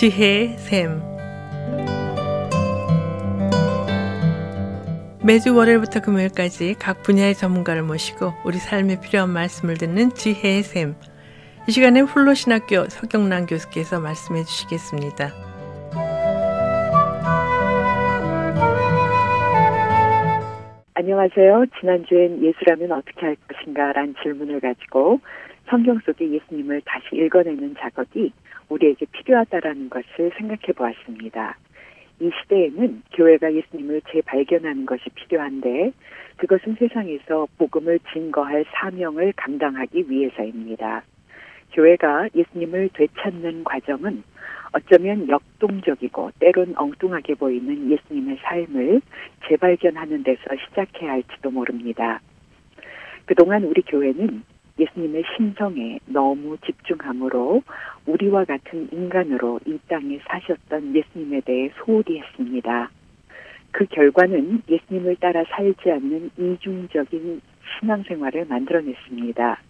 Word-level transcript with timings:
지혜의 0.00 0.56
샘 0.56 1.02
매주 5.22 5.54
월요일부터 5.54 6.00
금요일까지 6.00 6.76
각 6.80 7.02
분야의 7.02 7.34
전문가를 7.34 7.82
모시고 7.82 8.32
우리 8.46 8.56
삶에 8.56 8.98
필요한 9.02 9.28
말씀을 9.28 9.74
듣는 9.74 10.08
지혜의 10.14 10.62
샘. 10.62 10.94
이 11.68 11.70
시간에 11.70 12.00
훌로신학교 12.00 12.86
서경란 12.88 13.44
교수께서 13.44 14.00
말씀해 14.00 14.44
주시겠습니다. 14.44 15.32
안녕하세요. 20.94 21.66
지난주엔 21.78 22.42
예수라면 22.42 22.92
어떻게 22.92 23.26
할 23.26 23.36
것인가 23.46 23.92
라는 23.92 24.14
질문을 24.22 24.60
가지고 24.60 25.20
성경 25.68 25.98
속의 26.06 26.32
예수님을 26.32 26.80
다시 26.86 27.16
읽어내는 27.16 27.76
작업이 27.78 28.32
우리에게 28.70 29.06
필요하다라는 29.12 29.90
것을 29.90 30.32
생각해 30.38 30.72
보았습니다. 30.74 31.56
이 32.20 32.30
시대에는 32.42 33.02
교회가 33.12 33.52
예수님을 33.52 34.02
재발견하는 34.12 34.86
것이 34.86 35.08
필요한데 35.10 35.92
그것은 36.36 36.76
세상에서 36.78 37.48
복음을 37.58 37.98
증거할 38.12 38.64
사명을 38.72 39.32
감당하기 39.36 40.04
위해서입니다. 40.08 41.02
교회가 41.72 42.28
예수님을 42.34 42.90
되찾는 42.94 43.64
과정은 43.64 44.22
어쩌면 44.72 45.28
역동적이고 45.28 46.32
때론 46.38 46.74
엉뚱하게 46.76 47.34
보이는 47.34 47.90
예수님의 47.90 48.38
삶을 48.42 49.00
재발견하는 49.48 50.22
데서 50.22 50.42
시작해야 50.68 51.12
할지도 51.12 51.50
모릅니다. 51.50 52.20
그동안 53.26 53.64
우리 53.64 53.82
교회는 53.82 54.42
예수님의 54.80 55.22
신성에 55.36 56.00
너무 56.06 56.56
집중함으로 56.64 57.62
우리와 58.06 58.44
같은 58.44 58.88
인간으로 58.92 59.60
이 59.66 59.78
땅에 59.88 60.18
사셨던 60.26 60.96
예수님에 60.96 61.40
대해 61.40 61.70
소홀히 61.76 62.18
했습니다. 62.18 62.90
그 63.72 63.86
결과는 63.86 64.62
예수님을 64.68 65.16
따라 65.16 65.44
살지 65.44 65.90
않는 65.90 66.30
이중적인 66.36 67.40
신앙생활을 67.78 68.46
만들어냈습니다. 68.46 69.60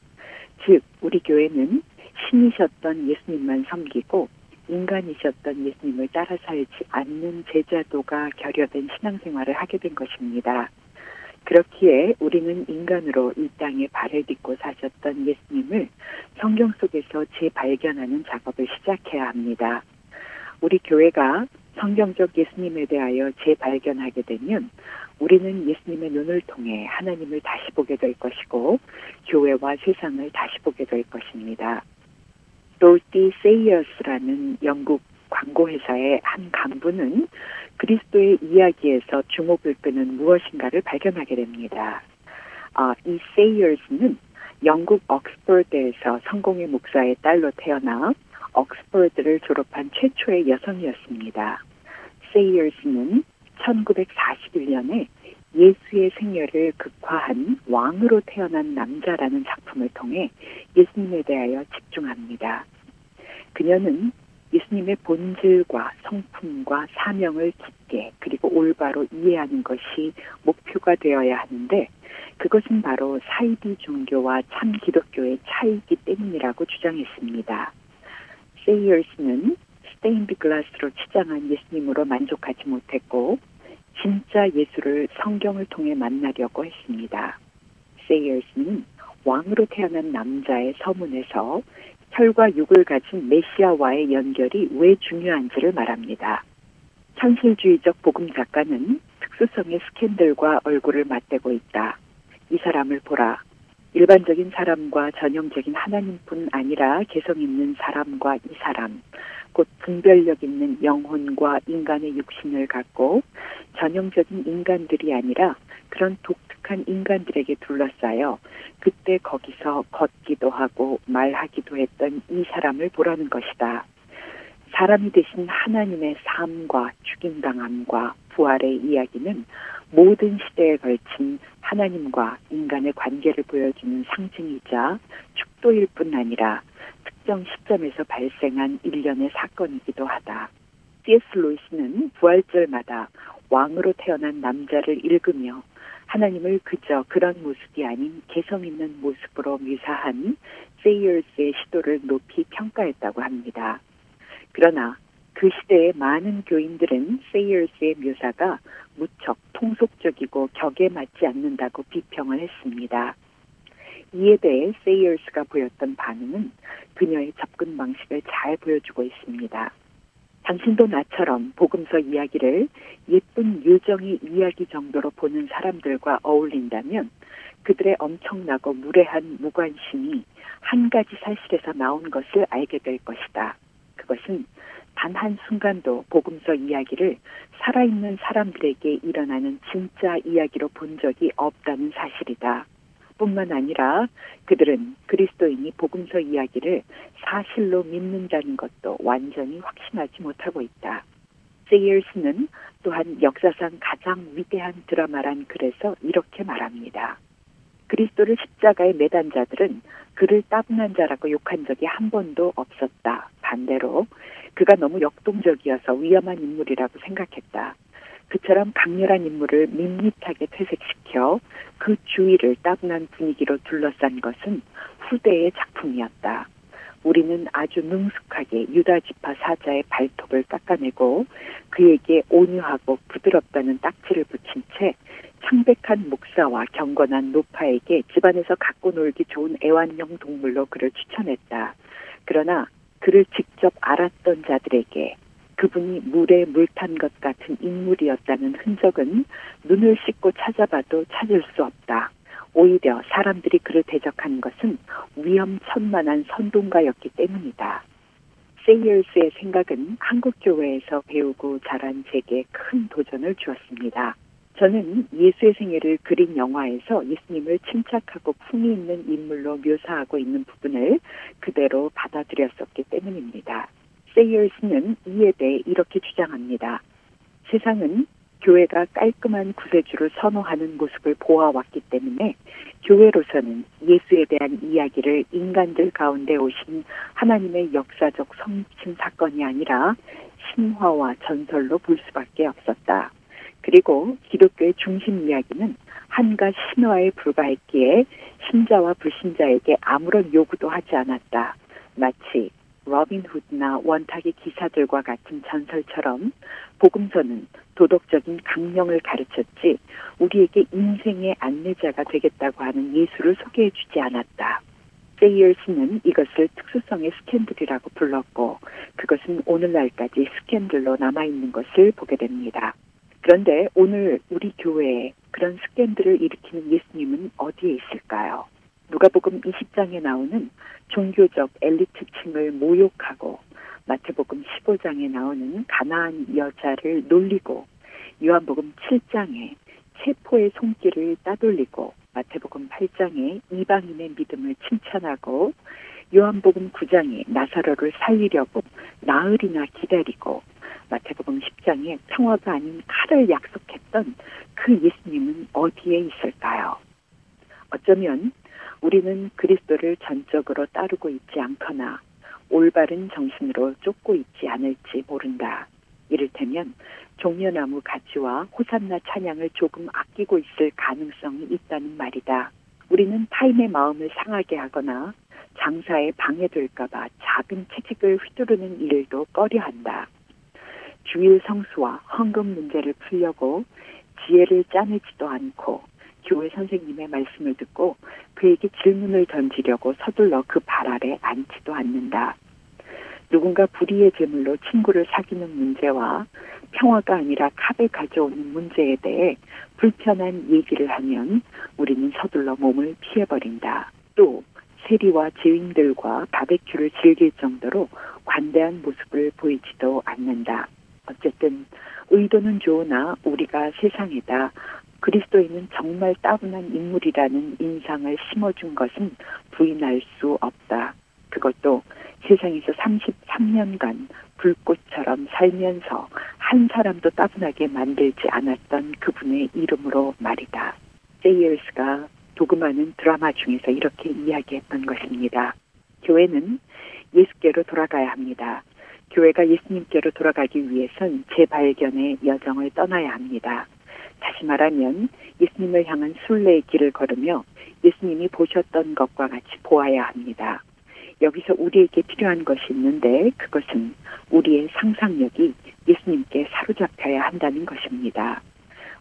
즉, 0.65 0.83
우리 1.01 1.21
교회는 1.21 1.83
신이셨던 2.31 3.09
예수님만 3.09 3.65
섬기고 3.69 4.29
인간이셨던 4.69 5.67
예수님을 5.67 6.09
따라 6.09 6.37
살지 6.45 6.85
않는 6.91 7.45
제자도가 7.51 8.31
결여된 8.37 8.89
신앙생활을 8.99 9.55
하게 9.55 9.79
된 9.79 9.95
것입니다. 9.95 10.71
그렇기에 11.51 12.15
우리는 12.21 12.65
인간으로 12.69 13.33
이 13.37 13.49
땅에 13.59 13.89
발을 13.89 14.23
딛고 14.23 14.55
사셨던 14.61 15.27
예수님을 15.27 15.89
성경 16.39 16.73
속에서 16.79 17.25
재발견하는 17.41 18.25
작업을 18.29 18.69
시작해야 18.79 19.31
합니다. 19.31 19.83
우리 20.61 20.79
교회가 20.79 21.47
성경적 21.75 22.39
예수님에 22.39 22.85
대하여 22.85 23.33
재발견하게 23.43 24.23
되면 24.23 24.71
우리는 25.19 25.69
예수님의 25.69 26.11
눈을 26.11 26.43
통해 26.47 26.87
하나님을 26.87 27.41
다시 27.41 27.73
보게 27.73 27.97
될 27.97 28.15
것이고 28.15 28.79
교회와 29.27 29.75
세상을 29.85 30.31
다시 30.31 30.57
보게 30.63 30.85
될 30.85 31.03
것입니다. 31.11 31.83
돌티 32.79 33.33
세이어스라는 33.43 34.59
영국 34.63 35.03
광고회사의 35.31 36.21
한 36.23 36.49
간부는 36.53 37.27
그리스도의 37.81 38.39
이야기에서 38.43 39.23
주목을 39.29 39.75
끄는 39.81 40.19
무엇인가를 40.19 40.83
발견하게 40.83 41.35
됩니다. 41.35 42.03
아, 42.75 42.95
이 43.07 43.19
세이어스는 43.35 44.19
영국 44.67 45.01
옥스퍼드에서 45.09 46.21
성공의 46.29 46.67
목사의 46.67 47.17
딸로 47.23 47.51
태어나 47.57 48.13
옥스퍼드를 48.53 49.41
졸업한 49.41 49.91
최초의 49.95 50.47
여성이었습니다. 50.51 51.65
세이어스는 52.35 53.25
1941년에 53.61 55.07
예수의 55.55 56.11
생애를 56.19 56.73
극화한 56.77 57.59
왕으로 57.67 58.21
태어난 58.27 58.75
남자라는 58.75 59.45
작품을 59.45 59.89
통해 59.95 60.29
예수님에 60.77 61.23
대하여 61.23 61.65
집중합니다. 61.75 62.67
그녀는 63.55 64.13
예수님의 64.71 64.97
본질과 65.03 65.93
성품과 66.03 66.87
사명을 66.95 67.53
깊게 67.53 68.13
그리고 68.21 68.49
올바로 68.49 69.07
이해하는 69.13 69.63
것이 69.63 70.13
목표가 70.45 70.95
되어야 70.95 71.39
하는데 71.41 71.89
그것은 72.39 72.81
바로 72.83 73.21
사이비 73.25 73.77
종교와 73.81 74.43
참 74.51 74.73
기독교의 74.73 75.39
차이기 75.45 75.97
때문이라고 75.97 76.65
주장했습니다. 76.65 77.73
세이얼스는 78.65 79.57
스테인비 79.95 80.37
글라스로 80.37 80.91
치장한 80.91 81.51
예수님으로 81.51 82.05
만족하지 82.05 82.69
못했고 82.69 83.39
진짜 84.01 84.49
예수를 84.55 85.09
성경을 85.23 85.67
통해 85.67 85.95
만나려고 85.95 86.65
했습니다. 86.65 87.39
세이얼스는 88.07 88.85
왕으로 89.25 89.67
태어난 89.67 90.13
남자의 90.13 90.75
서문에서 90.79 91.61
혈과 92.11 92.57
육을 92.57 92.85
가진 92.85 93.29
메시아와의 93.29 94.13
연결이 94.13 94.69
왜 94.73 94.97
중요한지를 94.97 95.73
말합니다. 95.73 96.43
현실주의적 97.17 98.03
복음 98.03 98.33
작가는 98.33 99.01
특수성의 99.21 99.81
스캔들과 99.89 100.61
얼굴을 100.65 101.05
맞대고 101.05 101.53
있다. 101.53 101.99
이 102.51 102.59
사람을 102.59 103.01
보라. 103.05 103.43
일반적인 103.93 104.51
사람과 104.55 105.11
전형적인 105.19 105.75
하나님뿐 105.75 106.49
아니라 106.53 107.03
개성 107.09 107.41
있는 107.41 107.75
사람과 107.79 108.37
이 108.37 108.55
사람, 108.59 109.03
곧 109.53 109.67
분별력 109.81 110.43
있는 110.43 110.79
영혼과 110.83 111.59
인간의 111.67 112.17
육신을 112.17 112.69
갖고 112.69 113.23
전형적인 113.79 114.45
인간들이 114.47 115.13
아니라 115.13 115.57
그런 115.91 116.17
독특한 116.23 116.85
인간들에게 116.87 117.57
둘러싸여 117.61 118.39
그때 118.81 119.19
거기서 119.19 119.85
걷기도 119.91 120.51
하고 120.51 120.99
말하기도 121.07 121.77
했던 121.77 122.23
이 122.31 122.45
사람을 122.51 122.91
보라는 122.91 123.29
것이다. 123.29 123.85
사람이 124.73 125.11
되신 125.13 125.49
하나님의 125.49 126.17
삶과 126.25 126.93
죽임당함과 127.03 128.15
부활의 128.31 128.77
이야기는 128.77 129.45
모든 129.93 130.39
시대에 130.39 130.77
걸친 130.77 131.39
하나님과 131.61 132.39
인간의 132.51 132.93
관계를 132.95 133.45
보여주는 133.45 134.05
상징이자 134.09 134.99
축도일 135.35 135.89
뿐 135.95 136.15
아니라 136.15 136.63
특정 137.05 137.45
시점에서 137.45 138.05
발생한 138.05 138.79
일련의 138.83 139.31
사건이기도 139.35 140.07
하다. 140.07 140.49
C.S. 141.05 141.25
로이스는 141.35 142.11
부활절마다 142.15 143.09
왕으로 143.51 143.95
태어난 143.99 144.41
남자를 144.41 145.05
읽으며 145.05 145.63
하나님을 146.11 146.59
그저 146.65 147.05
그런 147.07 147.41
모습이 147.41 147.85
아닌 147.85 148.21
개성 148.27 148.67
있는 148.67 149.01
모습으로 149.01 149.59
묘사한 149.59 150.37
세이얼스의 150.83 151.53
시도를 151.63 152.01
높이 152.03 152.43
평가했다고 152.51 153.23
합니다. 153.23 153.81
그러나 154.51 154.97
그 155.35 155.49
시대의 155.51 155.93
많은 155.95 156.43
교인들은 156.47 157.21
세이얼스의 157.31 157.95
묘사가 158.03 158.59
무척 158.97 159.39
통속적이고 159.53 160.49
격에 160.55 160.89
맞지 160.89 161.27
않는다고 161.27 161.85
비평을 161.85 162.41
했습니다. 162.41 163.15
이에 164.13 164.37
대해 164.39 164.73
세이얼스가 164.85 165.45
보였던 165.45 165.95
반응은 165.95 166.51
그녀의 166.95 167.33
접근 167.39 167.77
방식을 167.77 168.23
잘 168.29 168.57
보여주고 168.57 169.05
있습니다. 169.05 169.73
당신도 170.51 170.89
나처럼 170.89 171.53
복음서 171.55 172.01
이야기를 172.01 172.67
예쁜 173.09 173.65
요정의 173.65 174.19
이야기 174.23 174.67
정도로 174.67 175.11
보는 175.11 175.47
사람들과 175.47 176.19
어울린다면 176.25 177.09
그들의 177.63 177.95
엄청나고 178.01 178.73
무례한 178.73 179.37
무관심이 179.39 180.25
한 180.61 180.91
가지 180.91 181.11
사실에서 181.23 181.73
나온 181.75 182.11
것을 182.11 182.47
알게 182.51 182.79
될 182.79 182.99
것이다. 183.05 183.57
그것은 183.95 184.45
단 184.97 185.15
한 185.15 185.39
순간도 185.47 186.07
복음서 186.11 186.55
이야기를 186.55 187.17
살아있는 187.61 188.19
사람들에게 188.21 188.99
일어나는 189.05 189.61
진짜 189.71 190.17
이야기로 190.25 190.69
본 190.75 190.99
적이 190.99 191.31
없다는 191.37 191.93
사실이다. 191.95 192.67
뿐만 193.21 193.53
아니라 193.53 194.07
그들은 194.47 194.97
그리스도인이 195.07 195.73
복음서 195.77 196.19
이야기를 196.19 196.83
사실로 197.23 197.83
믿는다는 197.85 198.57
것도 198.57 198.97
완전히 199.01 199.59
확신하지 199.59 200.23
못하고 200.23 200.63
있다. 200.63 201.05
세이얼스는 201.69 202.49
또한 202.83 203.21
역사상 203.21 203.73
가장 203.79 204.27
위대한 204.35 204.73
드라마란 204.87 205.45
글에서 205.47 205.95
이렇게 206.03 206.43
말합니다. 206.43 207.19
그리스도를 207.89 208.37
십자가에 208.41 208.95
매단 208.95 209.31
자들은 209.33 209.83
그를 210.15 210.43
따분한 210.49 210.95
자라고 210.95 211.31
욕한 211.31 211.67
적이 211.67 211.87
한 211.87 212.09
번도 212.09 212.55
없었다. 212.57 213.29
반대로 213.43 214.07
그가 214.55 214.77
너무 214.77 215.01
역동적이어서 215.01 215.93
위험한 215.95 216.39
인물이라고 216.39 216.99
생각했다. 217.01 217.75
그처럼 218.31 218.73
강렬한 218.75 219.27
인물을 219.27 219.67
밋밋하게 219.67 220.47
퇴색시켜 220.51 221.41
그 221.79 221.97
주위를 222.05 222.57
따분한 222.63 223.09
분위기로 223.11 223.59
둘러싼 223.65 224.21
것은 224.21 224.63
후대의 225.01 225.53
작품이었다. 225.57 226.49
우리는 227.03 227.47
아주 227.53 227.81
능숙하게 227.81 228.67
유다 228.73 229.01
지파 229.01 229.35
사자의 229.35 229.83
발톱을 229.89 230.45
깎아내고 230.45 231.27
그에게 231.71 232.23
온유하고 232.29 232.99
부드럽다는 233.09 233.79
딱지를 233.81 234.25
붙인 234.25 234.63
채 234.79 234.95
창백한 235.45 236.11
목사와 236.11 236.67
경건한 236.73 237.33
노파에게 237.33 238.03
집안에서 238.13 238.55
갖고 238.57 238.91
놀기 238.93 239.25
좋은 239.27 239.57
애완용 239.65 240.19
동물로 240.19 240.67
그를 240.67 240.91
추천했다. 240.91 241.75
그러나 242.27 242.67
그를 243.01 243.25
직접 243.35 243.73
알았던 243.81 244.45
자들에게 244.47 245.17
그분이 245.61 246.01
물에 246.07 246.47
물 246.47 246.67
탄 246.75 246.97
것 246.97 247.13
같은 247.21 247.59
인물이었다는 247.61 248.55
흔적은 248.55 249.27
눈을 249.65 249.99
씻고 250.07 250.33
찾아봐도 250.33 251.05
찾을 251.13 251.43
수 251.55 251.63
없다. 251.63 252.11
오히려 252.55 253.03
사람들이 253.11 253.59
그를 253.59 253.83
대적한 253.87 254.41
것은 254.41 254.79
위험천만한 255.17 256.25
선동가였기 256.29 257.11
때문이다. 257.11 257.83
세이얼스의 258.65 259.33
생각은 259.39 259.99
한국 260.01 260.35
교회에서 260.41 261.03
배우고 261.07 261.59
자란 261.67 262.05
제게 262.11 262.45
큰 262.53 262.89
도전을 262.89 263.35
주었습니다. 263.35 264.17
저는 264.57 265.09
예수의 265.13 265.55
생애를 265.59 265.99
그린 266.03 266.39
영화에서 266.39 267.05
예수님을 267.07 267.59
침착하고 267.71 268.33
품위 268.49 268.73
있는 268.73 269.07
인물로 269.07 269.59
묘사하고 269.59 270.17
있는 270.17 270.45
부분을 270.45 271.01
그대로 271.41 271.91
받아들였었기 271.95 272.85
때문입니다. 272.85 273.69
세이얼스는 274.15 274.97
이에 275.07 275.33
대해 275.39 275.61
이렇게 275.67 276.01
주장합니다. 276.01 276.83
세상은 277.51 278.07
교회가 278.43 278.87
깔끔한 278.95 279.53
구세주를 279.53 280.11
선호하는 280.21 280.77
모습을 280.79 281.15
보아왔기 281.19 281.81
때문에 281.91 282.35
교회로서는 282.85 283.65
예수에 283.83 284.25
대한 284.29 284.59
이야기를 284.63 285.25
인간들 285.31 285.91
가운데 285.91 286.37
오신 286.37 286.85
하나님의 287.15 287.75
역사적 287.75 288.29
성신 288.37 288.97
사건이 288.99 289.45
아니라 289.45 289.95
신화와 290.55 291.17
전설로 291.27 291.79
볼 291.79 291.99
수밖에 292.07 292.47
없었다. 292.47 293.11
그리고 293.61 294.17
기독교의 294.31 294.75
중심 294.79 295.29
이야기는 295.29 295.77
한가 296.09 296.51
신화에 296.75 297.11
불과했기에 297.11 298.05
신자와 298.51 298.95
불신자에게 298.95 299.77
아무런 299.83 300.33
요구도 300.33 300.69
하지 300.69 300.97
않았다. 300.97 301.55
마치 301.97 302.51
로빈 302.87 303.25
후드나 303.27 303.81
원탁의 303.85 304.33
기사들과 304.43 305.03
같은 305.03 305.43
전설처럼 305.47 306.33
복음서는 306.79 307.47
도덕적인 307.75 308.41
강령을 308.45 309.01
가르쳤지 309.01 309.79
우리에게 310.19 310.65
인생의 310.73 311.37
안내자가 311.39 312.05
되겠다고 312.05 312.65
하는 312.65 312.95
예수를 312.95 313.37
소개해 313.37 313.71
주지 313.71 314.01
않았다. 314.01 314.61
세이얼스는 315.21 316.01
이것을 316.05 316.49
특수성의 316.57 317.13
스캔들이라고 317.21 317.91
불렀고 317.95 318.59
그것은 318.97 319.43
오늘날까지 319.45 320.27
스캔들로 320.41 320.97
남아있는 320.99 321.53
것을 321.53 321.93
보게 321.93 322.17
됩니다. 322.17 322.75
그런데 323.21 323.69
오늘 323.75 324.19
우리 324.31 324.53
교회에 324.59 325.13
그런 325.31 325.59
스캔들을 325.59 326.23
일으키는 326.23 326.73
예수님은 326.73 327.33
어디에 327.37 327.75
있을까요? 327.75 328.47
누가복음 328.91 329.41
20장에 329.43 330.03
나오는 330.03 330.51
종교적 330.89 331.51
엘리트층을 331.61 332.53
모욕하고 332.53 333.39
마태복음 333.87 334.43
15장에 334.43 335.11
나오는 335.11 335.65
가나안 335.69 336.27
여자를 336.37 337.05
놀리고 337.09 337.67
요한복음 338.23 338.75
7장에 338.89 339.55
체포의 340.03 340.51
손길을 340.57 341.17
따돌리고 341.23 341.95
마태복음 342.15 342.69
8장에 342.69 343.41
이방인의 343.53 344.15
믿음을 344.19 344.57
칭찬하고 344.69 345.53
요한복음 346.15 346.73
9장에 346.73 347.25
나사로를 347.29 347.93
살리려고 348.01 348.63
나흘이나 349.03 349.67
기다리고 349.75 350.43
마태복음 350.89 351.39
10장에 351.39 351.99
평화가 352.09 352.55
아닌 352.55 352.83
칼을 352.89 353.31
약속했던 353.31 354.17
그 354.55 354.81
예수님은 354.83 355.49
어디에 355.53 356.01
있을까요? 356.01 356.77
어쩌면 357.71 358.33
우리는 358.81 359.31
그리스도를 359.37 359.97
전적으로 359.99 360.67
따르고 360.67 361.09
있지 361.11 361.39
않거나 361.39 362.01
올바른 362.49 363.09
정신으로 363.11 363.75
쫓고 363.83 364.15
있지 364.15 364.49
않을지 364.49 365.05
모른다. 365.07 365.67
이를테면 366.09 366.75
종려나무 367.19 367.81
가지와 367.85 368.45
호산나 368.45 368.99
찬양을 369.07 369.51
조금 369.55 369.89
아끼고 369.93 370.39
있을 370.39 370.73
가능성이 370.75 371.47
있다는 371.51 371.97
말이다. 371.97 372.51
우리는 372.89 373.27
타인의 373.31 373.69
마음을 373.69 374.11
상하게 374.17 374.57
하거나 374.57 375.13
장사에 375.59 376.13
방해될까봐 376.17 377.09
작은 377.21 377.67
채찍을 377.73 378.19
휘두르는 378.19 378.81
일도 378.81 379.27
꺼려한다. 379.33 380.09
주일 381.05 381.41
성수와 381.47 381.97
헌금 382.19 382.55
문제를 382.55 382.95
풀려고 382.95 383.65
지혜를 384.27 384.65
짜내지도 384.73 385.29
않고 385.29 385.83
교회 386.25 386.49
선생님의 386.51 387.09
말씀을 387.09 387.55
듣고 387.55 387.97
그에게 388.35 388.69
질문을 388.83 389.27
던지려고 389.27 389.95
서둘러 389.95 390.43
그 390.47 390.61
발 390.61 390.87
아래 390.89 391.19
앉지도 391.21 391.75
않는다. 391.75 392.37
누군가 393.31 393.67
불의의 393.67 394.13
제물로 394.17 394.57
친구를 394.71 395.07
사귀는 395.11 395.57
문제와 395.57 396.27
평화가 396.73 397.17
아니라 397.17 397.51
캅을 397.57 397.89
가져오는 397.89 398.53
문제에 398.53 398.97
대해 398.97 399.37
불편한 399.77 400.51
얘기를 400.51 400.89
하면 400.91 401.43
우리는 401.77 402.13
서둘러 402.21 402.57
몸을 402.59 402.97
피해버린다. 403.01 403.91
또 404.15 404.43
세리와 404.89 405.31
지인들과 405.43 406.27
바베큐를 406.33 406.91
즐길 407.01 407.31
정도로 407.33 407.89
관대한 408.25 408.83
모습을 408.83 409.33
보이지도 409.37 410.03
않는다. 410.05 410.69
어쨌든 411.07 411.67
의도는 412.11 412.61
좋으나 412.61 413.15
우리가 413.25 413.71
세상에다 413.81 414.53
그리스도인은 415.01 415.69
정말 415.75 416.15
따분한 416.23 416.75
인물이라는 416.75 417.57
인상을 417.59 418.17
심어준 418.29 418.75
것은 418.75 419.17
부인할 419.53 420.01
수 420.19 420.37
없다. 420.41 420.95
그것도 421.31 421.83
세상에서 422.27 422.73
33년간 422.73 424.09
불꽃처럼 424.39 425.27
살면서 425.31 426.09
한 426.39 426.69
사람도 426.73 427.11
따분하게 427.11 427.69
만들지 427.69 428.29
않았던 428.31 428.93
그분의 429.01 429.51
이름으로 429.55 430.15
말이다. 430.19 430.75
세이얼스가 431.23 432.09
도그마는 432.35 432.95
드라마 432.97 433.33
중에서 433.33 433.71
이렇게 433.71 434.11
이야기했던 434.11 434.87
것입니다. 434.87 435.55
교회는 436.03 436.59
예수께로 437.15 437.65
돌아가야 437.65 438.11
합니다. 438.13 438.63
교회가 439.11 439.47
예수님께로 439.49 440.13
돌아가기 440.13 440.71
위해선 440.71 441.25
재발견의 441.37 442.19
여정을 442.25 442.71
떠나야 442.71 443.11
합니다. 443.11 443.67
다시 444.21 444.45
말하면 444.45 445.09
예수님을 445.41 445.87
향한 445.87 446.15
순례의 446.27 446.63
길을 446.63 446.93
걸으며 446.93 447.45
예수님이 447.85 448.29
보셨던 448.29 448.95
것과 448.95 449.29
같이 449.29 449.47
보아야 449.63 450.05
합니다. 450.05 450.63
여기서 451.23 451.55
우리에게 451.59 452.03
필요한 452.03 452.45
것이 452.45 452.61
있는데 452.71 453.31
그것은 453.37 453.95
우리의 454.31 454.69
상상력이 454.73 455.55
예수님께 455.89 456.49
사로잡혀야 456.51 457.23
한다는 457.23 457.67
것입니다. 457.67 458.41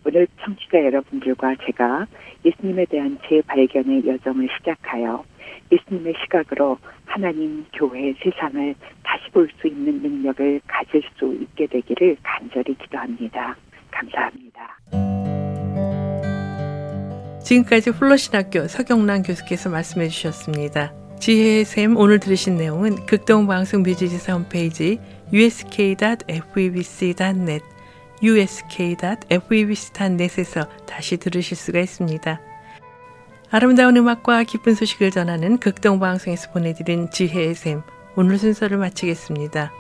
오늘 0.06 0.28
청취자 0.42 0.84
여러분들과 0.86 1.56
제가 1.66 2.08
예수님에 2.46 2.86
대한 2.86 3.18
재발견의 3.28 4.08
여정을 4.08 4.48
시작하여 4.58 5.24
예수님의 5.72 6.14
시각으로 6.24 6.78
하나님, 7.06 7.66
교회, 7.74 8.14
세상을 8.14 8.76
다시 9.04 9.30
볼 9.32 9.50
수 9.60 9.68
있는 9.68 10.02
능력을 10.02 10.62
가질 10.68 11.04
수 11.18 11.34
있게 11.34 11.68
되기를 11.68 12.18
간절히 12.24 12.76
기도합니다. 12.76 13.56
감사합니다. 13.92 14.49
지금까지 17.44 17.92
플러신학교 17.92 18.68
서경란 18.68 19.24
교수께서 19.24 19.70
말씀해 19.70 20.10
주셨습니다. 20.10 20.94
지혜의 21.20 21.66
샘 21.66 21.98
오늘 21.98 22.20
들으신 22.20 22.58
내용은 22.58 23.06
극동방송 23.06 23.84
뮤지지사 23.84 24.34
홈페이지 24.34 25.00
usk.febc.net 25.34 26.26
usk.febc.net에서 28.22 29.26
다시 30.86 31.18
들으실 31.18 31.58
수가 31.58 31.80
있습니다. 31.80 32.42
아름다운 33.52 33.98
음악과 33.98 34.44
기쁜 34.44 34.76
소식을 34.76 35.12
전하는 35.12 35.58
극동방송에서 35.58 36.52
보내드린 36.52 37.10
지혜의 37.10 37.56
샘 37.56 37.82
오늘 38.16 38.38
순서를 38.38 38.78
마치겠습니다. 38.78 39.74